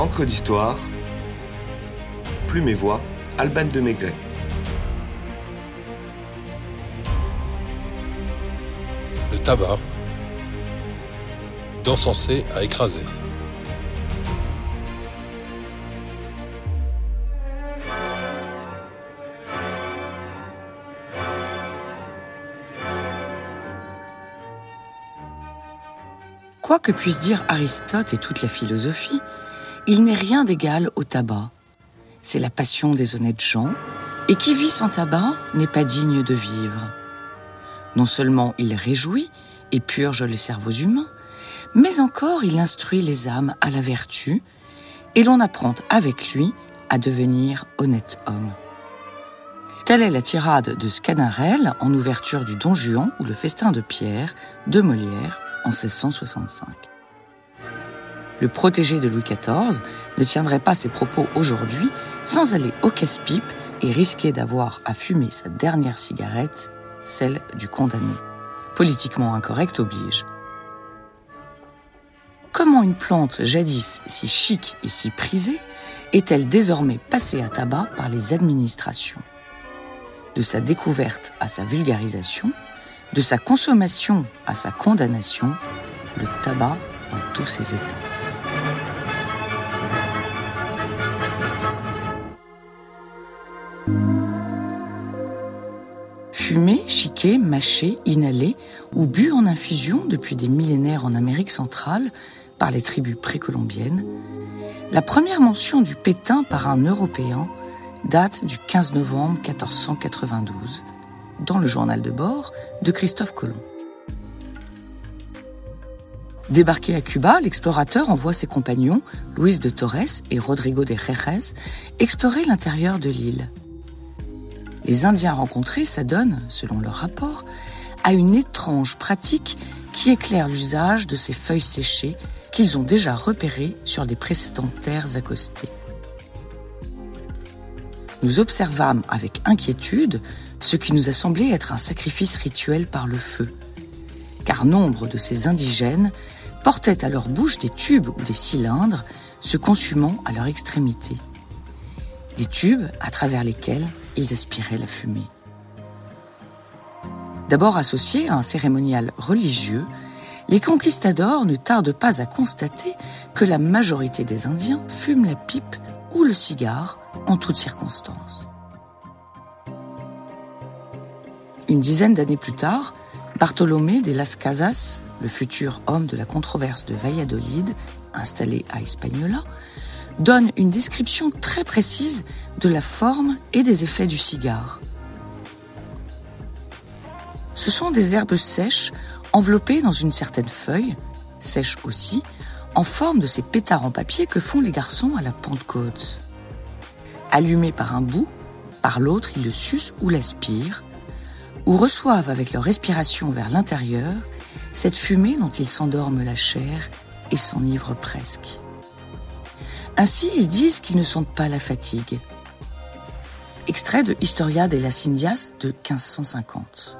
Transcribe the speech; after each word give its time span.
Encre 0.00 0.24
d'histoire, 0.24 0.78
Plume 2.48 2.70
et 2.70 2.74
Voix, 2.74 3.02
Alban 3.36 3.66
de 3.66 3.80
Maigret. 3.80 4.14
Le 9.30 9.38
tabac, 9.40 9.76
d'encenser 11.84 12.46
à 12.54 12.64
écraser. 12.64 13.02
Quoi 26.62 26.78
que 26.78 26.90
puisse 26.90 27.20
dire 27.20 27.44
Aristote 27.48 28.14
et 28.14 28.16
toute 28.16 28.40
la 28.40 28.48
philosophie, 28.48 29.20
il 29.86 30.04
n'est 30.04 30.14
rien 30.14 30.44
d'égal 30.44 30.90
au 30.96 31.04
tabac. 31.04 31.50
C'est 32.22 32.38
la 32.38 32.50
passion 32.50 32.94
des 32.94 33.14
honnêtes 33.14 33.40
gens, 33.40 33.72
et 34.28 34.34
qui 34.34 34.54
vit 34.54 34.70
sans 34.70 34.88
tabac 34.88 35.34
n'est 35.54 35.66
pas 35.66 35.84
digne 35.84 36.22
de 36.22 36.34
vivre. 36.34 36.86
Non 37.96 38.06
seulement 38.06 38.54
il 38.58 38.74
réjouit 38.74 39.30
et 39.72 39.80
purge 39.80 40.22
les 40.22 40.36
cerveaux 40.36 40.70
humains, 40.70 41.08
mais 41.74 42.00
encore 42.00 42.44
il 42.44 42.58
instruit 42.58 43.02
les 43.02 43.28
âmes 43.28 43.54
à 43.60 43.70
la 43.70 43.80
vertu, 43.80 44.42
et 45.14 45.24
l'on 45.24 45.40
apprend 45.40 45.74
avec 45.88 46.32
lui 46.34 46.52
à 46.88 46.98
devenir 46.98 47.66
honnête 47.78 48.18
homme. 48.26 48.50
Telle 49.86 50.02
est 50.02 50.10
la 50.10 50.22
tirade 50.22 50.76
de 50.76 50.88
Scadarel 50.88 51.74
en 51.80 51.92
ouverture 51.92 52.44
du 52.44 52.54
Don 52.54 52.74
Juan 52.74 53.10
ou 53.18 53.24
le 53.24 53.34
festin 53.34 53.72
de 53.72 53.80
Pierre 53.80 54.34
de 54.68 54.80
Molière 54.80 55.40
en 55.64 55.70
1665. 55.70 56.68
Le 58.40 58.48
protégé 58.48 59.00
de 59.00 59.08
Louis 59.08 59.22
XIV 59.22 59.80
ne 60.18 60.24
tiendrait 60.24 60.60
pas 60.60 60.74
ses 60.74 60.88
propos 60.88 61.26
aujourd'hui 61.34 61.90
sans 62.24 62.54
aller 62.54 62.72
au 62.82 62.90
casse-pipe 62.90 63.52
et 63.82 63.92
risquer 63.92 64.32
d'avoir 64.32 64.80
à 64.84 64.94
fumer 64.94 65.30
sa 65.30 65.48
dernière 65.48 65.98
cigarette, 65.98 66.70
celle 67.02 67.40
du 67.56 67.68
condamné. 67.68 68.12
Politiquement 68.74 69.34
incorrect 69.34 69.80
oblige. 69.80 70.24
Comment 72.52 72.82
une 72.82 72.94
plante 72.94 73.42
jadis 73.44 74.02
si 74.06 74.26
chic 74.26 74.76
et 74.82 74.88
si 74.88 75.10
prisée 75.10 75.58
est-elle 76.12 76.48
désormais 76.48 76.98
passée 76.98 77.42
à 77.42 77.48
tabac 77.48 77.88
par 77.96 78.08
les 78.08 78.34
administrations? 78.34 79.22
De 80.34 80.42
sa 80.42 80.60
découverte 80.60 81.32
à 81.40 81.48
sa 81.48 81.64
vulgarisation, 81.64 82.52
de 83.12 83.20
sa 83.20 83.38
consommation 83.38 84.26
à 84.46 84.54
sa 84.54 84.70
condamnation, 84.70 85.52
le 86.16 86.26
tabac 86.42 86.76
dans 87.10 87.32
tous 87.34 87.46
ses 87.46 87.74
états. 87.74 87.99
Fumé, 96.50 96.82
chiqué, 96.88 97.38
mâché, 97.38 97.96
inhalé 98.06 98.56
ou 98.96 99.06
bu 99.06 99.30
en 99.30 99.46
infusion 99.46 100.04
depuis 100.06 100.34
des 100.34 100.48
millénaires 100.48 101.04
en 101.04 101.14
Amérique 101.14 101.52
centrale 101.52 102.10
par 102.58 102.72
les 102.72 102.82
tribus 102.82 103.14
précolombiennes, 103.14 104.04
la 104.90 105.00
première 105.00 105.40
mention 105.40 105.80
du 105.80 105.94
pétain 105.94 106.42
par 106.42 106.68
un 106.68 106.78
Européen 106.78 107.48
date 108.04 108.44
du 108.44 108.58
15 108.58 108.94
novembre 108.94 109.34
1492 109.34 110.82
dans 111.46 111.58
le 111.58 111.68
journal 111.68 112.02
de 112.02 112.10
bord 112.10 112.52
de 112.82 112.90
Christophe 112.90 113.32
Colomb. 113.32 113.62
Débarqué 116.48 116.96
à 116.96 117.00
Cuba, 117.00 117.38
l'explorateur 117.40 118.10
envoie 118.10 118.32
ses 118.32 118.48
compagnons, 118.48 119.02
Luis 119.38 119.60
de 119.60 119.70
Torres 119.70 120.24
et 120.32 120.40
Rodrigo 120.40 120.84
de 120.84 120.96
Jerez, 120.96 121.54
explorer 122.00 122.42
l'intérieur 122.44 122.98
de 122.98 123.08
l'île. 123.08 123.48
Les 124.84 125.04
Indiens 125.04 125.34
rencontrés 125.34 125.84
s'adonnent, 125.84 126.40
selon 126.48 126.80
leur 126.80 126.94
rapport, 126.94 127.44
à 128.04 128.12
une 128.12 128.34
étrange 128.34 128.96
pratique 128.96 129.58
qui 129.92 130.10
éclaire 130.10 130.48
l'usage 130.48 131.06
de 131.06 131.16
ces 131.16 131.32
feuilles 131.32 131.60
séchées 131.60 132.16
qu'ils 132.52 132.78
ont 132.78 132.82
déjà 132.82 133.14
repérées 133.14 133.76
sur 133.84 134.06
des 134.06 134.16
précédentes 134.16 134.80
terres 134.82 135.16
accostées. 135.16 135.68
Nous 138.22 138.40
observâmes 138.40 139.02
avec 139.08 139.40
inquiétude 139.44 140.20
ce 140.60 140.76
qui 140.76 140.92
nous 140.92 141.08
a 141.08 141.12
semblé 141.12 141.50
être 141.50 141.72
un 141.72 141.78
sacrifice 141.78 142.36
rituel 142.36 142.86
par 142.86 143.06
le 143.06 143.16
feu, 143.16 143.54
car 144.44 144.64
nombre 144.64 145.06
de 145.06 145.16
ces 145.16 145.48
indigènes 145.48 146.12
portaient 146.62 147.04
à 147.04 147.08
leur 147.08 147.28
bouche 147.28 147.58
des 147.58 147.70
tubes 147.70 148.08
ou 148.08 148.22
des 148.22 148.34
cylindres 148.34 149.04
se 149.40 149.56
consumant 149.56 150.22
à 150.26 150.32
leur 150.32 150.44
extrémité, 150.44 151.16
des 152.36 152.44
tubes 152.44 152.86
à 153.00 153.10
travers 153.10 153.42
lesquels 153.42 153.86
ils 154.16 154.32
aspiraient 154.32 154.78
la 154.78 154.86
fumée. 154.86 155.26
D'abord 157.48 157.76
associés 157.76 158.28
à 158.28 158.34
un 158.34 158.42
cérémonial 158.42 159.12
religieux, 159.16 159.84
les 160.48 160.60
conquistadors 160.60 161.44
ne 161.44 161.56
tardent 161.56 161.92
pas 161.92 162.20
à 162.20 162.26
constater 162.26 162.92
que 163.34 163.44
la 163.44 163.58
majorité 163.58 164.24
des 164.24 164.46
Indiens 164.46 164.80
fument 164.88 165.26
la 165.26 165.36
pipe 165.36 165.76
ou 166.14 166.24
le 166.24 166.34
cigare 166.34 166.98
en 167.26 167.36
toutes 167.36 167.56
circonstances. 167.56 168.46
Une 171.68 171.80
dizaine 171.80 172.14
d'années 172.14 172.36
plus 172.36 172.52
tard, 172.52 172.94
Bartolomé 173.38 174.02
de 174.02 174.12
las 174.12 174.36
Casas, 174.36 175.02
le 175.22 175.28
futur 175.28 175.80
homme 175.86 176.06
de 176.06 176.16
la 176.16 176.24
controverse 176.24 176.84
de 176.84 176.94
Valladolid, 176.94 177.74
installé 178.12 178.64
à 178.70 178.80
Hispaniola, 178.80 179.44
donne 180.18 180.50
une 180.56 180.70
description 180.70 181.30
très 181.30 181.64
précise 181.64 182.24
de 182.60 182.68
la 182.68 182.80
forme 182.80 183.36
et 183.52 183.62
des 183.62 183.84
effets 183.84 184.06
du 184.06 184.18
cigare. 184.18 184.80
Ce 187.54 187.70
sont 187.70 187.90
des 187.90 188.14
herbes 188.14 188.36
sèches 188.36 188.92
enveloppées 189.32 189.82
dans 189.82 189.92
une 189.92 190.10
certaine 190.10 190.48
feuille, 190.48 190.96
sèche 191.38 191.76
aussi, 191.84 192.22
en 192.74 192.84
forme 192.84 193.18
de 193.18 193.26
ces 193.26 193.42
pétards 193.42 193.84
en 193.84 193.90
papier 193.90 194.26
que 194.26 194.40
font 194.40 194.60
les 194.60 194.70
garçons 194.70 195.16
à 195.18 195.22
la 195.22 195.32
Pentecôte. 195.32 196.20
Allumés 197.30 197.72
par 197.72 197.94
un 197.94 198.00
bout, 198.00 198.28
par 198.82 199.00
l'autre 199.00 199.30
ils 199.36 199.44
le 199.44 199.50
sucent 199.50 199.92
ou 200.00 200.08
l'aspirent, 200.08 200.84
ou 201.66 201.76
reçoivent 201.76 202.30
avec 202.30 202.52
leur 202.52 202.64
respiration 202.64 203.30
vers 203.30 203.50
l'intérieur 203.50 204.14
cette 204.72 204.94
fumée 204.94 205.36
dont 205.36 205.50
ils 205.50 205.68
s'endorment 205.68 206.24
la 206.24 206.36
chair 206.36 206.90
et 207.30 207.36
s'enivrent 207.36 207.96
presque. 207.96 208.60
Ainsi, 210.00 210.30
ils 210.34 210.48
disent 210.48 210.80
qu'ils 210.80 210.96
ne 210.96 211.02
sentent 211.02 211.34
pas 211.34 211.50
la 211.50 211.58
fatigue. 211.58 212.20
Extrait 213.68 214.02
de 214.02 214.16
Historia 214.22 214.66
de 214.66 214.78
las 214.78 215.06
Indias 215.06 215.52
de 215.60 215.68
1550. 215.68 216.96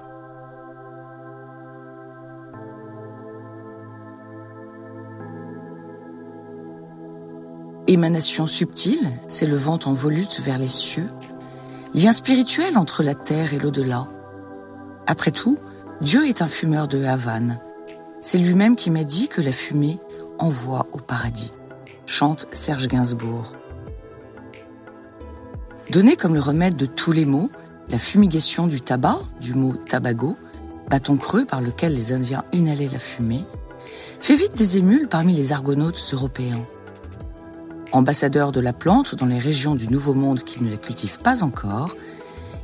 Émanation 7.87 8.47
subtile, 8.47 9.10
s'élevant 9.28 9.78
en 9.87 9.94
volute 9.94 10.39
vers 10.44 10.59
les 10.59 10.69
cieux, 10.69 11.09
lien 11.94 12.12
spirituel 12.12 12.77
entre 12.77 13.03
la 13.03 13.15
terre 13.15 13.55
et 13.55 13.59
l'au-delà, 13.59 14.09
après 15.06 15.31
tout, 15.31 15.56
Dieu 16.03 16.28
est 16.28 16.43
un 16.43 16.49
fumeur 16.49 16.87
de 16.87 17.03
Havane. 17.03 17.60
C'est 18.21 18.37
lui-même 18.37 18.77
qui 18.77 18.91
m'a 18.91 19.05
dit 19.05 19.28
que 19.28 19.41
la 19.41 19.53
fumée 19.53 19.99
envoie 20.39 20.87
au 20.93 20.99
paradis, 20.99 21.53
chante 22.10 22.48
Serge 22.53 22.88
Gainsbourg. 22.88 23.53
Donné 25.91 26.16
comme 26.16 26.34
le 26.34 26.41
remède 26.41 26.75
de 26.75 26.84
tous 26.84 27.12
les 27.12 27.25
maux, 27.25 27.50
la 27.88 27.98
fumigation 27.98 28.66
du 28.66 28.81
tabac, 28.81 29.21
du 29.41 29.54
mot 29.54 29.75
tabago, 29.75 30.37
bâton 30.91 31.16
creux 31.16 31.44
par 31.44 31.60
lequel 31.60 31.94
les 31.94 32.12
Indiens 32.12 32.44
inhalaient 32.53 32.91
la 32.93 32.98
fumée, 32.98 33.44
fait 34.19 34.34
vite 34.34 34.56
des 34.56 34.76
émules 34.76 35.06
parmi 35.06 35.34
les 35.34 35.53
argonautes 35.53 36.04
européens. 36.12 36.66
Ambassadeurs 37.92 38.51
de 38.51 38.60
la 38.60 38.72
plante 38.72 39.15
dans 39.15 39.27
les 39.27 39.39
régions 39.39 39.77
du 39.77 39.86
Nouveau 39.86 40.13
Monde 40.13 40.42
qui 40.42 40.65
ne 40.65 40.71
la 40.71 40.78
cultivent 40.78 41.21
pas 41.21 41.45
encore, 41.45 41.95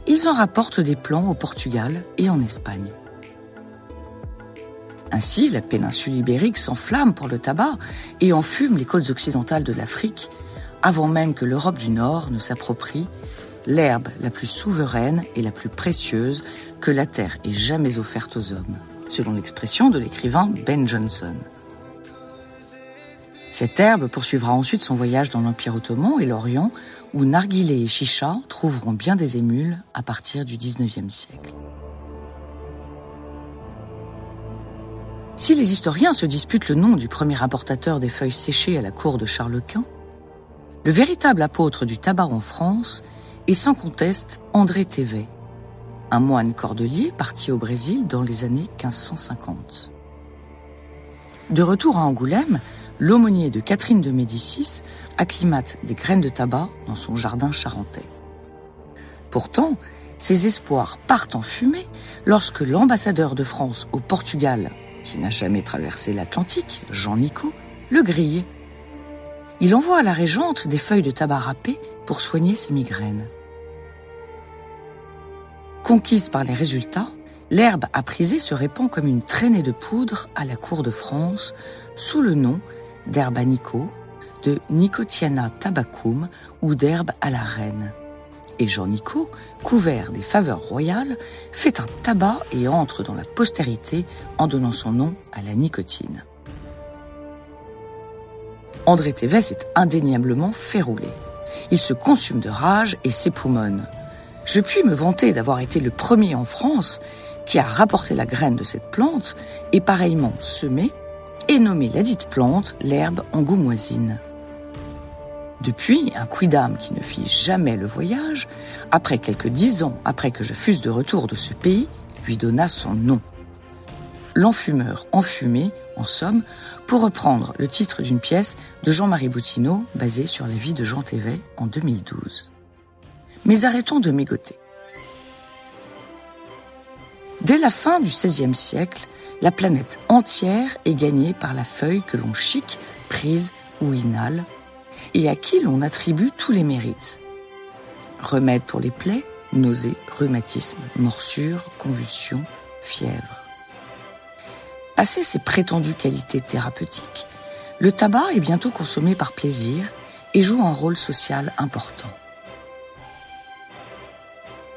ils 0.08 0.26
en 0.26 0.34
rapportent 0.34 0.80
des 0.80 0.96
plans 0.96 1.30
au 1.30 1.34
Portugal 1.34 2.02
et 2.18 2.28
en 2.28 2.40
Espagne. 2.40 2.90
Ainsi, 5.12 5.50
la 5.50 5.60
péninsule 5.60 6.16
ibérique 6.16 6.56
s'enflamme 6.56 7.14
pour 7.14 7.28
le 7.28 7.38
tabac 7.38 7.72
et 8.20 8.32
enfume 8.32 8.76
les 8.76 8.84
côtes 8.84 9.10
occidentales 9.10 9.64
de 9.64 9.72
l'Afrique, 9.72 10.30
avant 10.82 11.08
même 11.08 11.34
que 11.34 11.44
l'Europe 11.44 11.78
du 11.78 11.90
Nord 11.90 12.30
ne 12.30 12.38
s'approprie 12.38 13.06
l'herbe 13.66 14.08
la 14.20 14.30
plus 14.30 14.46
souveraine 14.46 15.24
et 15.34 15.42
la 15.42 15.50
plus 15.50 15.68
précieuse 15.68 16.44
que 16.80 16.90
la 16.90 17.06
terre 17.06 17.36
ait 17.44 17.52
jamais 17.52 17.98
offerte 17.98 18.36
aux 18.36 18.52
hommes, 18.52 18.76
selon 19.08 19.32
l'expression 19.32 19.90
de 19.90 19.98
l'écrivain 19.98 20.52
Ben 20.64 20.86
Jonson. 20.86 21.34
Cette 23.50 23.80
herbe 23.80 24.08
poursuivra 24.08 24.52
ensuite 24.52 24.82
son 24.82 24.94
voyage 24.94 25.30
dans 25.30 25.40
l'Empire 25.40 25.74
ottoman 25.74 26.20
et 26.20 26.26
l'Orient, 26.26 26.70
où 27.14 27.24
narguilé 27.24 27.82
et 27.82 27.88
chicha 27.88 28.36
trouveront 28.48 28.92
bien 28.92 29.16
des 29.16 29.36
émules 29.36 29.78
à 29.94 30.02
partir 30.02 30.44
du 30.44 30.56
XIXe 30.56 31.12
siècle. 31.12 31.54
Si 35.38 35.54
les 35.54 35.74
historiens 35.74 36.14
se 36.14 36.24
disputent 36.24 36.70
le 36.70 36.76
nom 36.76 36.96
du 36.96 37.08
premier 37.08 37.42
importateur 37.42 38.00
des 38.00 38.08
feuilles 38.08 38.32
séchées 38.32 38.78
à 38.78 38.82
la 38.82 38.90
cour 38.90 39.18
de 39.18 39.26
Charles 39.26 39.60
Quint, 39.60 39.84
Le 40.86 40.90
véritable 40.90 41.42
apôtre 41.42 41.84
du 41.84 41.98
tabac 41.98 42.24
en 42.24 42.40
France 42.40 43.02
est 43.46 43.52
sans 43.54 43.74
conteste 43.74 44.40
André 44.54 44.86
Thévet, 44.86 45.26
un 46.10 46.20
moine 46.20 46.54
cordelier 46.54 47.12
parti 47.18 47.52
au 47.52 47.58
Brésil 47.58 48.06
dans 48.06 48.22
les 48.22 48.44
années 48.44 48.64
1550. 48.82 49.90
De 51.50 51.62
retour 51.62 51.98
à 51.98 52.00
Angoulême, 52.00 52.60
l'aumônier 52.98 53.50
de 53.50 53.60
Catherine 53.60 54.00
de 54.00 54.12
Médicis 54.12 54.84
acclimate 55.18 55.76
des 55.84 55.94
graines 55.94 56.22
de 56.22 56.30
tabac 56.30 56.70
dans 56.86 56.96
son 56.96 57.14
jardin 57.14 57.52
charentais. 57.52 58.08
Pourtant, 59.30 59.76
ses 60.16 60.46
espoirs 60.46 60.96
partent 60.96 61.34
en 61.34 61.42
fumée 61.42 61.86
lorsque 62.24 62.60
l'ambassadeur 62.60 63.34
de 63.34 63.44
France 63.44 63.86
au 63.92 64.00
Portugal, 64.00 64.70
qui 65.06 65.18
n'a 65.18 65.30
jamais 65.30 65.62
traversé 65.62 66.12
l'Atlantique, 66.12 66.82
Jean 66.90 67.16
Nicot, 67.16 67.52
le 67.90 68.02
grille. 68.02 68.44
Il 69.60 69.74
envoie 69.74 70.00
à 70.00 70.02
la 70.02 70.12
régente 70.12 70.66
des 70.66 70.78
feuilles 70.78 71.02
de 71.02 71.12
tabac 71.12 71.38
râpées 71.38 71.78
pour 72.06 72.20
soigner 72.20 72.56
ses 72.56 72.74
migraines. 72.74 73.26
Conquise 75.84 76.28
par 76.28 76.42
les 76.42 76.54
résultats, 76.54 77.08
l'herbe 77.50 77.84
apprisée 77.92 78.40
se 78.40 78.52
répand 78.52 78.90
comme 78.90 79.06
une 79.06 79.22
traînée 79.22 79.62
de 79.62 79.70
poudre 79.70 80.28
à 80.34 80.44
la 80.44 80.56
cour 80.56 80.82
de 80.82 80.90
France 80.90 81.54
sous 81.94 82.20
le 82.20 82.34
nom 82.34 82.60
d'herbe 83.06 83.38
à 83.38 83.44
Nico, 83.44 83.88
de 84.42 84.58
Nicotiana 84.70 85.50
tabacum 85.50 86.28
ou 86.62 86.74
d'herbe 86.74 87.12
à 87.20 87.30
la 87.30 87.38
reine. 87.38 87.92
Et 88.58 88.66
Jean 88.66 88.86
Nico, 88.86 89.30
couvert 89.62 90.12
des 90.12 90.22
faveurs 90.22 90.60
royales, 90.60 91.18
fait 91.52 91.80
un 91.80 91.86
tabac 92.02 92.40
et 92.52 92.68
entre 92.68 93.02
dans 93.02 93.14
la 93.14 93.24
postérité 93.24 94.04
en 94.38 94.46
donnant 94.46 94.72
son 94.72 94.92
nom 94.92 95.14
à 95.32 95.42
la 95.42 95.54
nicotine. 95.54 96.24
André 98.86 99.12
Thévès 99.12 99.50
est 99.50 99.66
indéniablement 99.74 100.52
fait 100.52 100.80
rouler. 100.80 101.12
Il 101.70 101.78
se 101.78 101.92
consume 101.92 102.40
de 102.40 102.48
rage 102.48 102.96
et 103.04 103.10
s'époumonne. 103.10 103.86
Je 104.44 104.60
puis 104.60 104.84
me 104.84 104.94
vanter 104.94 105.32
d'avoir 105.32 105.60
été 105.60 105.80
le 105.80 105.90
premier 105.90 106.34
en 106.34 106.44
France 106.44 107.00
qui 107.46 107.58
a 107.58 107.64
rapporté 107.64 108.14
la 108.14 108.26
graine 108.26 108.56
de 108.56 108.64
cette 108.64 108.90
plante 108.90 109.36
et 109.72 109.80
pareillement 109.80 110.32
semé 110.40 110.92
et 111.48 111.58
nommé 111.58 111.90
la 111.92 112.02
dite 112.02 112.28
plante 112.28 112.76
l'herbe 112.80 113.22
angoumoisine. 113.32 114.20
Depuis, 115.62 116.12
un 116.16 116.26
quidam 116.26 116.76
qui 116.76 116.92
ne 116.92 117.00
fit 117.00 117.26
jamais 117.26 117.76
le 117.76 117.86
voyage, 117.86 118.48
après 118.90 119.18
quelques 119.18 119.48
dix 119.48 119.82
ans 119.82 119.98
après 120.04 120.30
que 120.30 120.44
je 120.44 120.54
fusse 120.54 120.80
de 120.82 120.90
retour 120.90 121.26
de 121.26 121.34
ce 121.34 121.54
pays, 121.54 121.88
lui 122.26 122.36
donna 122.36 122.68
son 122.68 122.94
nom. 122.94 123.20
L'enfumeur 124.34 125.06
enfumé, 125.12 125.70
en 125.96 126.04
somme, 126.04 126.42
pour 126.86 127.00
reprendre 127.00 127.54
le 127.58 127.68
titre 127.68 128.02
d'une 128.02 128.20
pièce 128.20 128.56
de 128.84 128.90
Jean-Marie 128.90 129.30
Boutineau 129.30 129.84
basée 129.94 130.26
sur 130.26 130.46
la 130.46 130.52
vie 130.52 130.74
de 130.74 130.84
Jean 130.84 131.02
Thévet 131.02 131.40
en 131.56 131.66
2012. 131.66 132.52
Mais 133.46 133.64
arrêtons 133.64 134.00
de 134.00 134.10
mégoter. 134.10 134.58
Dès 137.40 137.58
la 137.58 137.70
fin 137.70 138.00
du 138.00 138.10
XVIe 138.10 138.54
siècle, 138.54 139.06
la 139.40 139.50
planète 139.50 139.98
entière 140.08 140.76
est 140.84 140.94
gagnée 140.94 141.32
par 141.32 141.54
la 141.54 141.64
feuille 141.64 142.02
que 142.02 142.16
l'on 142.16 142.34
chique, 142.34 142.78
prise 143.08 143.52
ou 143.80 143.92
inhale, 143.94 144.44
et 145.14 145.28
à 145.28 145.36
qui 145.36 145.60
l'on 145.60 145.82
attribue 145.82 146.30
tous 146.36 146.52
les 146.52 146.64
mérites. 146.64 147.20
Remède 148.20 148.62
pour 148.62 148.80
les 148.80 148.90
plaies, 148.90 149.24
nausées, 149.52 149.96
rhumatisme, 150.18 150.78
morsures, 150.96 151.70
convulsions, 151.78 152.44
fièvre. 152.82 153.42
Passé 154.94 155.22
ses 155.22 155.38
prétendues 155.38 155.94
qualités 155.94 156.40
thérapeutiques, 156.40 157.26
le 157.78 157.92
tabac 157.92 158.32
est 158.34 158.40
bientôt 158.40 158.70
consommé 158.70 159.14
par 159.14 159.32
plaisir 159.32 159.84
et 160.32 160.40
joue 160.40 160.62
un 160.62 160.72
rôle 160.72 160.96
social 160.96 161.52
important. 161.58 162.08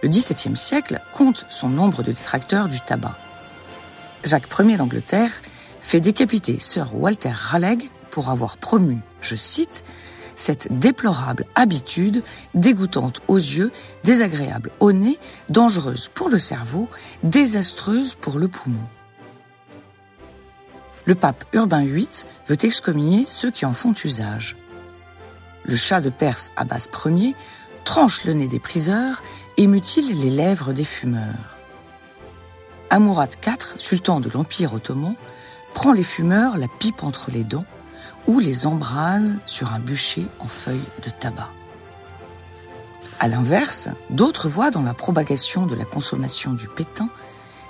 Le 0.03 0.09
XVIIe 0.09 0.55
siècle 0.55 1.01
compte 1.13 1.45
son 1.49 1.69
nombre 1.69 2.03
de 2.03 2.11
détracteurs 2.11 2.67
du 2.67 2.79
tabac. 2.81 3.17
Jacques 4.23 4.47
Ier 4.59 4.77
d'Angleterre 4.77 5.31
fait 5.81 6.01
décapiter 6.01 6.59
Sir 6.59 6.93
Walter 6.93 7.31
Raleigh 7.33 7.89
pour 8.11 8.29
avoir 8.29 8.57
promu, 8.57 8.99
je 9.21 9.35
cite, 9.35 9.83
cette 10.39 10.79
déplorable 10.79 11.45
habitude, 11.55 12.23
dégoûtante 12.53 13.21
aux 13.27 13.37
yeux, 13.37 13.71
désagréable 14.03 14.71
au 14.79 14.91
nez, 14.91 15.19
dangereuse 15.49 16.09
pour 16.13 16.29
le 16.29 16.39
cerveau, 16.39 16.87
désastreuse 17.23 18.15
pour 18.15 18.39
le 18.39 18.47
poumon 18.47 18.87
le 21.09 21.15
pape 21.15 21.43
Urbain 21.53 21.85
VIII 21.85 22.07
veut 22.47 22.57
excommunier 22.61 23.25
ceux 23.25 23.49
qui 23.49 23.65
en 23.65 23.73
font 23.73 23.95
usage. 24.05 24.55
Le 25.63 25.75
chat 25.75 26.01
de 26.01 26.11
Perse 26.11 26.51
Abbas 26.55 26.87
Ier 27.05 27.35
tranche 27.83 28.25
le 28.25 28.33
nez 28.33 28.47
des 28.47 28.59
priseurs 28.59 29.23
et 29.57 29.65
mutile 29.65 30.21
les 30.21 30.29
lèvres 30.29 30.71
des 30.71 30.83
fumeurs. 30.83 31.57
Amourat 32.91 33.25
IV, 33.25 33.73
sultan 33.79 34.19
de 34.19 34.29
l'Empire 34.29 34.75
ottoman, 34.75 35.15
prend 35.73 35.93
les 35.93 36.03
fumeurs 36.03 36.59
la 36.59 36.67
pipe 36.67 37.03
entre 37.03 37.31
les 37.31 37.43
dents 37.43 37.65
ou 38.27 38.39
les 38.39 38.65
embrase 38.65 39.35
sur 39.45 39.73
un 39.73 39.79
bûcher 39.79 40.27
en 40.39 40.47
feuilles 40.47 40.79
de 41.03 41.09
tabac. 41.09 41.49
À 43.19 43.27
l'inverse, 43.27 43.89
d'autres 44.09 44.47
voient 44.47 44.71
dans 44.71 44.81
la 44.81 44.93
propagation 44.93 45.65
de 45.65 45.75
la 45.75 45.85
consommation 45.85 46.53
du 46.53 46.67
pétain 46.67 47.09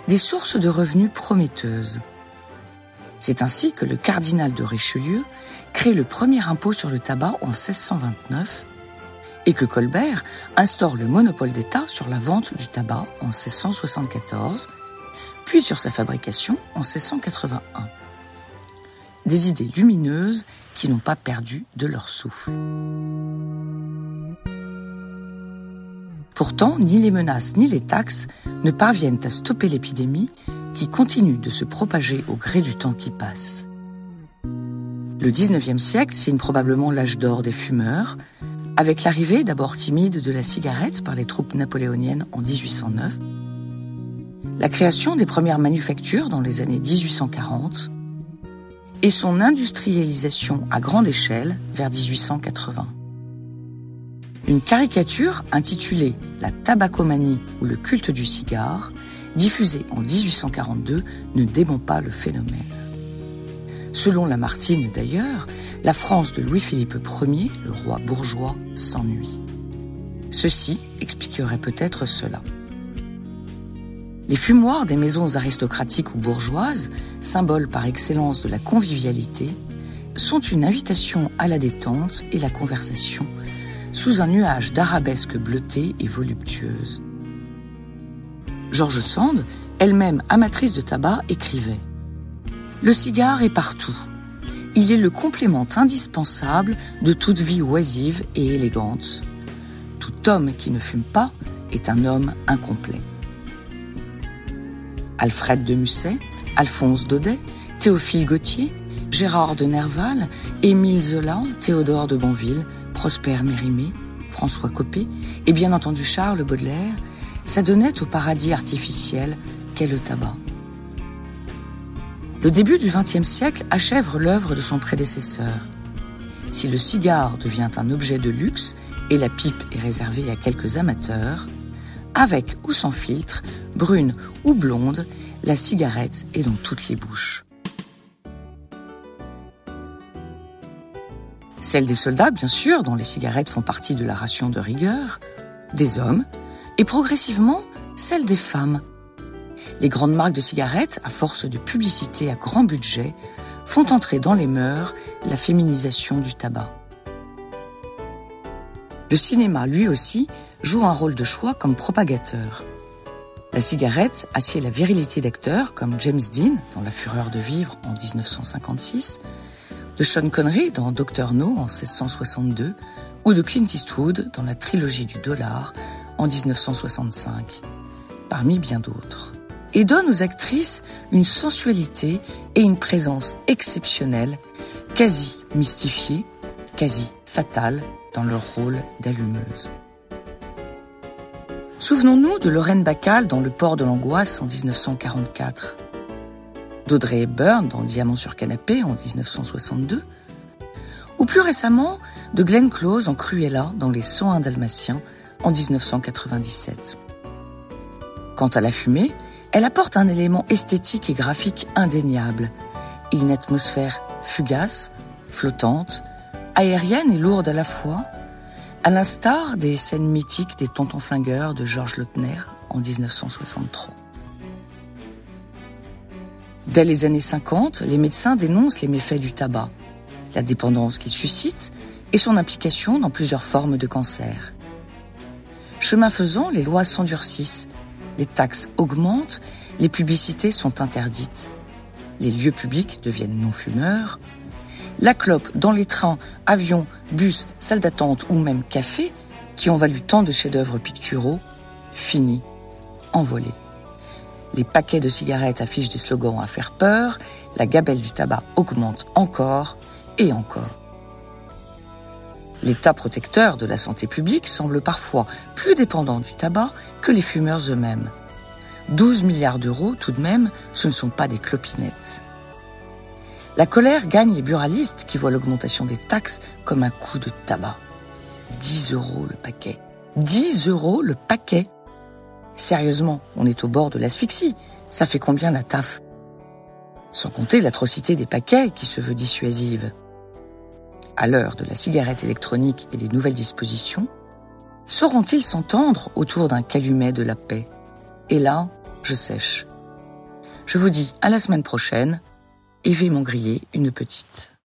des 0.08 0.18
sources 0.18 0.58
de 0.58 0.70
revenus 0.70 1.12
prometteuses. 1.14 2.02
C'est 3.20 3.42
ainsi 3.42 3.74
que 3.74 3.86
le 3.86 3.98
cardinal 3.98 4.54
de 4.54 4.64
Richelieu 4.64 5.24
crée 5.74 5.94
le 5.94 6.04
premier 6.04 6.42
impôt 6.42 6.72
sur 6.72 6.90
le 6.90 7.00
tabac 7.00 7.36
en 7.42 7.48
1629 7.48 8.66
et 9.46 9.54
que 9.54 9.66
Colbert 9.66 10.24
instaure 10.56 10.96
le 10.96 11.08
monopole 11.08 11.52
d'État 11.52 11.84
sur 11.88 12.08
la 12.10 12.20
vente 12.20 12.54
du 12.56 12.68
tabac 12.68 13.08
en 13.22 13.28
1674, 13.28 14.68
puis 15.46 15.62
sur 15.62 15.80
sa 15.80 15.90
fabrication 15.90 16.58
en 16.76 16.82
1681. 16.82 17.62
Des 19.26 19.50
idées 19.50 19.70
lumineuses 19.76 20.46
qui 20.76 20.90
n'ont 20.90 20.98
pas 20.98 21.16
perdu 21.16 21.66
de 21.76 21.88
leur 21.88 22.10
souffle. 22.10 22.52
Pourtant, 26.34 26.80
ni 26.80 27.00
les 27.00 27.12
menaces 27.12 27.58
ni 27.58 27.68
les 27.68 27.82
taxes 27.82 28.28
ne 28.64 28.72
parviennent 28.72 29.20
à 29.26 29.30
stopper 29.30 29.68
l'épidémie 29.68 30.30
qui 30.74 30.88
continue 30.88 31.38
de 31.38 31.50
se 31.50 31.66
propager 31.66 32.24
au 32.30 32.36
gré 32.36 32.62
du 32.62 32.76
temps 32.76 32.94
qui 32.94 33.12
passe. 33.12 33.68
Le 34.44 35.32
19e 35.32 35.78
siècle 35.78 36.16
signe 36.16 36.38
probablement 36.38 36.92
l'âge 36.92 37.18
d'or 37.18 37.42
des 37.42 37.52
fumeurs, 37.52 38.18
avec 38.78 39.04
l'arrivée 39.04 39.44
d'abord 39.44 39.76
timide 39.76 40.22
de 40.22 40.32
la 40.32 40.42
cigarette 40.42 41.04
par 41.04 41.14
les 41.14 41.26
troupes 41.26 41.56
napoléoniennes 41.56 42.26
en 42.32 42.40
1809, 42.40 43.20
la 44.60 44.70
création 44.70 45.18
des 45.18 45.26
premières 45.26 45.60
manufactures 45.60 46.30
dans 46.30 46.40
les 46.40 46.62
années 46.62 46.80
1840 46.80 47.92
et 49.02 49.10
son 49.10 49.40
industrialisation 49.42 50.68
à 50.72 50.80
grande 50.80 51.08
échelle 51.08 51.58
vers 51.74 51.90
1880. 51.90 52.88
Une 54.48 54.62
caricature 54.62 55.44
intitulée 55.52 56.14
La 56.42 56.52
tabacomanie 56.52 57.40
ou 57.62 57.66
le 57.66 57.76
culte 57.76 58.12
du 58.12 58.26
cigare 58.26 58.92
diffusé 59.36 59.86
en 59.92 60.02
1842, 60.02 61.04
ne 61.36 61.44
dément 61.46 61.78
pas 61.78 62.02
le 62.02 62.10
phénomène. 62.10 62.54
Selon 63.94 64.26
Lamartine 64.26 64.92
d'ailleurs, 64.92 65.48
la 65.84 65.94
France 65.94 66.34
de 66.34 66.42
Louis-Philippe 66.42 66.96
Ier, 67.22 67.52
le 67.64 67.72
roi 67.72 68.00
bourgeois, 68.06 68.56
s'ennuie. 68.76 69.42
Ceci 70.32 70.80
expliquerait 71.02 71.58
peut-être 71.58 72.06
cela. 72.06 72.42
Les 74.30 74.36
fumoirs 74.36 74.86
des 74.86 74.96
maisons 74.96 75.36
aristocratiques 75.36 76.14
ou 76.14 76.20
bourgeoises, 76.20 76.92
symbole 77.20 77.68
par 77.68 77.88
excellence 77.88 78.44
de 78.44 78.48
la 78.48 78.60
convivialité, 78.60 79.50
sont 80.16 80.40
une 80.40 80.64
invitation 80.64 81.32
à 81.40 81.48
la 81.48 81.58
détente 81.58 82.24
et 82.32 82.38
la 82.38 82.52
conversation, 82.52 83.26
sous 83.92 84.22
un 84.22 84.28
nuage 84.28 84.72
d'arabesques 84.72 85.38
bleutées 85.38 85.96
et 86.00 86.08
voluptueuses. 86.08 87.02
George 88.72 89.00
Sand, 89.00 89.44
elle-même 89.80 90.22
amatrice 90.30 90.76
de 90.76 90.82
tabac, 90.82 91.22
écrivait 91.28 91.80
Le 92.84 92.94
cigare 92.94 93.42
est 93.42 93.50
partout. 93.50 93.98
Il 94.76 94.92
est 94.92 94.98
le 94.98 95.10
complément 95.10 95.66
indispensable 95.76 96.78
de 97.02 97.14
toute 97.14 97.40
vie 97.40 97.64
oisive 97.64 98.24
et 98.36 98.54
élégante. 98.54 99.24
Tout 99.98 100.30
homme 100.30 100.54
qui 100.56 100.70
ne 100.70 100.80
fume 100.80 101.02
pas 101.02 101.32
est 101.72 101.90
un 101.90 102.06
homme 102.06 102.36
incomplet. 102.46 103.02
Alfred 105.20 105.64
de 105.64 105.76
Musset, 105.76 106.18
Alphonse 106.56 107.06
Daudet, 107.08 107.38
Théophile 107.80 108.26
Gautier, 108.26 108.72
Gérard 109.12 109.56
de 109.56 109.66
Nerval, 109.66 110.28
Émile 110.64 111.02
Zola, 111.02 111.42
Théodore 111.60 112.08
de 112.08 112.18
Bonville, 112.18 112.66
Prosper 112.94 113.38
Mérimée, 113.44 113.92
François 114.30 114.70
Copé 114.70 115.08
et 115.46 115.54
bien 115.54 115.74
entendu 115.74 116.04
Charles 116.04 116.44
Baudelaire 116.44 116.94
s'adonnait 117.46 118.02
au 118.02 118.06
paradis 118.06 118.54
artificiel 118.54 119.38
qu'est 119.76 119.88
le 119.88 120.00
tabac. 120.00 120.36
Le 122.42 122.52
début 122.52 122.78
du 122.78 122.90
XXe 122.90 123.28
siècle 123.28 123.66
achève 123.70 124.18
l'œuvre 124.18 124.56
de 124.56 124.62
son 124.62 124.80
prédécesseur. 124.80 125.60
si 126.52 126.68
le 126.68 126.78
cigare 126.78 127.38
devient 127.38 127.70
un 127.78 127.92
objet 127.92 128.18
de 128.18 128.30
luxe 128.30 128.76
et 129.10 129.18
la 129.18 129.30
pipe 129.30 129.64
est 129.72 129.80
réservée 129.80 130.32
à 130.32 130.36
quelques 130.36 130.78
amateurs, 130.78 131.48
avec 132.16 132.58
ou 132.64 132.74
sans 132.74 132.92
filtre, 132.92 133.44
brune 133.80 134.14
ou 134.44 134.54
blonde, 134.54 135.08
la 135.44 135.56
cigarette 135.56 136.28
est 136.36 136.44
dans 136.44 136.58
toutes 136.62 136.88
les 136.90 136.96
bouches. 136.96 137.46
Celle 141.62 141.88
des 141.88 141.96
soldats, 141.96 142.30
bien 142.30 142.48
sûr, 142.48 142.84
dont 142.84 142.96
les 142.96 143.04
cigarettes 143.04 143.50
font 143.50 143.62
partie 143.62 143.96
de 143.96 144.06
la 144.06 144.14
ration 144.14 144.50
de 144.50 144.60
rigueur, 144.60 145.20
des 145.74 145.98
hommes, 145.98 146.26
et 146.78 146.86
progressivement 146.86 147.62
celle 147.96 148.26
des 148.26 148.36
femmes. 148.36 148.82
Les 149.82 149.90
grandes 149.90 150.14
marques 150.14 150.34
de 150.34 150.42
cigarettes, 150.42 151.00
à 151.04 151.10
force 151.10 151.46
de 151.46 151.58
publicité 151.58 152.30
à 152.30 152.36
grand 152.36 152.64
budget, 152.64 153.16
font 153.66 153.92
entrer 153.92 154.20
dans 154.20 154.34
les 154.34 154.48
mœurs 154.48 154.94
la 155.26 155.36
féminisation 155.36 156.20
du 156.20 156.34
tabac. 156.34 156.74
Le 159.10 159.18
cinéma, 159.18 159.68
lui 159.68 159.88
aussi, 159.88 160.28
joue 160.64 160.86
un 160.86 160.94
rôle 160.94 161.16
de 161.16 161.24
choix 161.24 161.54
comme 161.54 161.76
propagateur. 161.76 162.64
La 163.52 163.62
cigarette 163.62 164.28
assied 164.36 164.62
la 164.62 164.70
virilité 164.70 165.22
d'acteurs 165.22 165.74
comme 165.74 166.00
James 166.00 166.20
Dean 166.34 166.56
dans 166.76 166.82
La 166.82 166.92
Fureur 166.92 167.32
de 167.32 167.40
vivre 167.40 167.78
en 167.84 167.94
1956, 167.94 169.20
de 169.98 170.04
Sean 170.04 170.30
Connery 170.30 170.70
dans 170.70 170.92
Doctor 170.92 171.34
No 171.34 171.48
en 171.58 171.66
1662 171.66 172.76
ou 173.26 173.34
de 173.34 173.42
Clint 173.42 173.66
Eastwood 173.66 174.30
dans 174.36 174.44
la 174.44 174.54
trilogie 174.54 175.08
du 175.08 175.18
dollar 175.18 175.74
en 176.20 176.28
1965, 176.28 177.62
parmi 178.30 178.60
bien 178.60 178.80
d'autres, 178.80 179.34
et 179.74 179.84
donne 179.84 180.08
aux 180.08 180.22
actrices 180.22 180.84
une 181.12 181.26
sensualité 181.26 182.22
et 182.54 182.62
une 182.62 182.78
présence 182.78 183.36
exceptionnelle, 183.48 184.38
quasi 184.94 185.44
mystifiée, 185.56 186.24
quasi 186.78 187.10
fatale 187.26 187.82
dans 188.14 188.24
leur 188.24 188.44
rôle 188.56 188.78
d'allumeuse. 189.02 189.72
Souvenons-nous 191.90 192.38
de 192.38 192.50
Lorraine 192.50 192.84
Bacal 192.84 193.26
dans 193.26 193.40
Le 193.40 193.50
port 193.50 193.76
de 193.76 193.84
l'angoisse 193.84 194.44
en 194.44 194.46
1944, 194.46 195.78
d'Audrey 196.86 197.22
Hepburn 197.22 197.68
dans 197.68 197.82
Diamant 197.82 198.16
sur 198.16 198.36
canapé 198.36 198.84
en 198.84 198.90
1962, 198.90 200.04
ou 201.18 201.26
plus 201.26 201.40
récemment 201.40 201.98
de 202.36 202.44
Glenn 202.44 202.70
Close 202.70 203.10
en 203.10 203.16
Cruella 203.16 203.72
dans 203.76 203.90
Les 203.90 204.04
101 204.04 204.42
Dalmatiens 204.42 205.02
en 205.44 205.50
1997. 205.50 207.00
Quant 208.36 208.50
à 208.50 208.62
la 208.62 208.70
fumée, 208.70 209.12
elle 209.52 209.66
apporte 209.66 209.98
un 209.98 210.08
élément 210.08 210.46
esthétique 210.48 211.10
et 211.10 211.16
graphique 211.16 211.68
indéniable. 211.76 212.52
Et 213.12 213.18
une 213.18 213.32
atmosphère 213.32 214.00
fugace, 214.22 214.92
flottante, 215.28 216.04
aérienne 216.54 217.12
et 217.12 217.18
lourde 217.18 217.48
à 217.48 217.54
la 217.54 217.64
fois, 217.64 218.06
à 218.84 218.90
l'instar 218.90 219.58
des 219.58 219.76
scènes 219.76 220.08
mythiques 220.08 220.58
des 220.58 220.68
Tontons 220.68 221.00
Flingueurs 221.00 221.54
de 221.54 221.66
Georges 221.66 221.98
Lautner 221.98 222.38
en 222.70 222.80
1963. 222.80 223.94
Dès 226.68 226.86
les 226.86 227.04
années 227.04 227.20
50, 227.20 227.82
les 227.82 227.98
médecins 227.98 228.36
dénoncent 228.36 228.82
les 228.82 228.88
méfaits 228.88 229.20
du 229.20 229.34
tabac, 229.34 229.70
la 230.34 230.44
dépendance 230.44 230.98
qu'il 230.98 231.12
suscite 231.12 231.72
et 232.14 232.18
son 232.18 232.38
implication 232.38 233.00
dans 233.00 233.10
plusieurs 233.10 233.44
formes 233.44 233.78
de 233.78 233.88
cancer. 233.88 234.54
Chemin 235.80 236.10
faisant, 236.10 236.50
les 236.50 236.64
lois 236.64 236.84
s'endurcissent, 236.84 237.68
les 238.18 238.26
taxes 238.26 238.70
augmentent, 238.78 239.42
les 239.80 239.90
publicités 239.90 240.52
sont 240.52 240.82
interdites, 240.82 241.52
les 242.20 242.32
lieux 242.32 242.52
publics 242.52 243.00
deviennent 243.04 243.42
non-fumeurs, 243.42 244.20
la 245.02 245.14
clope 245.14 245.50
dans 245.56 245.72
les 245.72 245.86
trains, 245.86 246.18
avions, 246.46 246.86
bus, 247.12 247.48
salles 247.58 247.80
d'attente 247.80 248.26
ou 248.30 248.38
même 248.38 248.64
cafés, 248.64 249.14
qui 249.56 249.70
ont 249.70 249.76
valu 249.76 250.02
tant 250.02 250.24
de 250.24 250.32
chefs-d'œuvre 250.32 250.78
picturaux, 250.78 251.40
fini, 251.94 252.42
envolé. 253.14 253.52
Les 254.54 254.64
paquets 254.64 255.00
de 255.00 255.10
cigarettes 255.10 255.62
affichent 255.62 255.90
des 255.90 255.98
slogans 255.98 256.40
à 256.42 256.48
faire 256.48 256.72
peur, 256.72 257.18
la 257.58 257.66
gabelle 257.66 258.02
du 258.02 258.12
tabac 258.12 258.44
augmente 258.56 259.08
encore 259.16 259.78
et 260.18 260.34
encore. 260.34 260.80
L'État 262.62 262.94
protecteur 262.94 263.58
de 263.58 263.66
la 263.66 263.78
santé 263.78 264.06
publique 264.06 264.48
semble 264.48 264.82
parfois 264.82 265.26
plus 265.56 265.76
dépendant 265.76 266.20
du 266.20 266.34
tabac 266.34 266.72
que 267.02 267.12
les 267.12 267.22
fumeurs 267.22 267.62
eux-mêmes. 267.70 268.10
12 268.90 269.24
milliards 269.24 269.60
d'euros 269.60 269.96
tout 269.98 270.12
de 270.12 270.20
même, 270.20 270.50
ce 270.74 270.88
ne 270.88 270.94
sont 270.94 271.10
pas 271.10 271.28
des 271.28 271.38
clopinettes. 271.38 272.24
La 273.58 273.66
colère 273.66 274.08
gagne 274.08 274.34
les 274.34 274.42
buralistes 274.42 275.06
qui 275.08 275.18
voient 275.18 275.32
l'augmentation 275.32 275.86
des 275.86 275.98
taxes 275.98 276.40
comme 276.64 276.84
un 276.84 276.90
coup 276.90 277.20
de 277.20 277.30
tabac. 277.46 277.76
10 278.60 278.94
euros 278.94 279.26
le 279.30 279.36
paquet. 279.36 279.80
10 280.16 280.68
euros 280.68 281.02
le 281.02 281.16
paquet. 281.16 281.68
Sérieusement, 282.56 283.22
on 283.38 283.46
est 283.46 283.64
au 283.64 283.68
bord 283.68 283.90
de 283.90 284.00
l'asphyxie. 284.00 284.56
Ça 284.90 285.06
fait 285.06 285.20
combien 285.20 285.52
la 285.52 285.64
taf? 285.64 286.02
Sans 287.12 287.30
compter 287.30 287.62
l'atrocité 287.62 288.16
des 288.16 288.26
paquets 288.26 288.70
qui 288.70 288.86
se 288.86 289.02
veut 289.02 289.16
dissuasive. 289.16 289.92
À 291.18 291.28
l'heure 291.28 291.56
de 291.56 291.66
la 291.66 291.76
cigarette 291.76 292.24
électronique 292.24 292.88
et 292.92 292.98
des 292.98 293.10
nouvelles 293.10 293.34
dispositions, 293.34 294.08
sauront-ils 294.88 295.44
s'entendre 295.44 296.12
autour 296.16 296.48
d'un 296.48 296.62
calumet 296.62 297.12
de 297.12 297.24
la 297.24 297.36
paix? 297.36 297.66
Et 298.30 298.40
là, 298.40 298.70
je 299.04 299.16
sèche. 299.16 299.68
Je 300.66 300.78
vous 300.78 300.90
dis 300.90 301.14
à 301.22 301.30
la 301.30 301.40
semaine 301.40 301.64
prochaine 301.64 302.22
et 302.84 302.94
vais 302.94 303.10
m'en 303.10 303.22
griller 303.22 303.62
une 303.74 303.92
petite. 303.92 304.59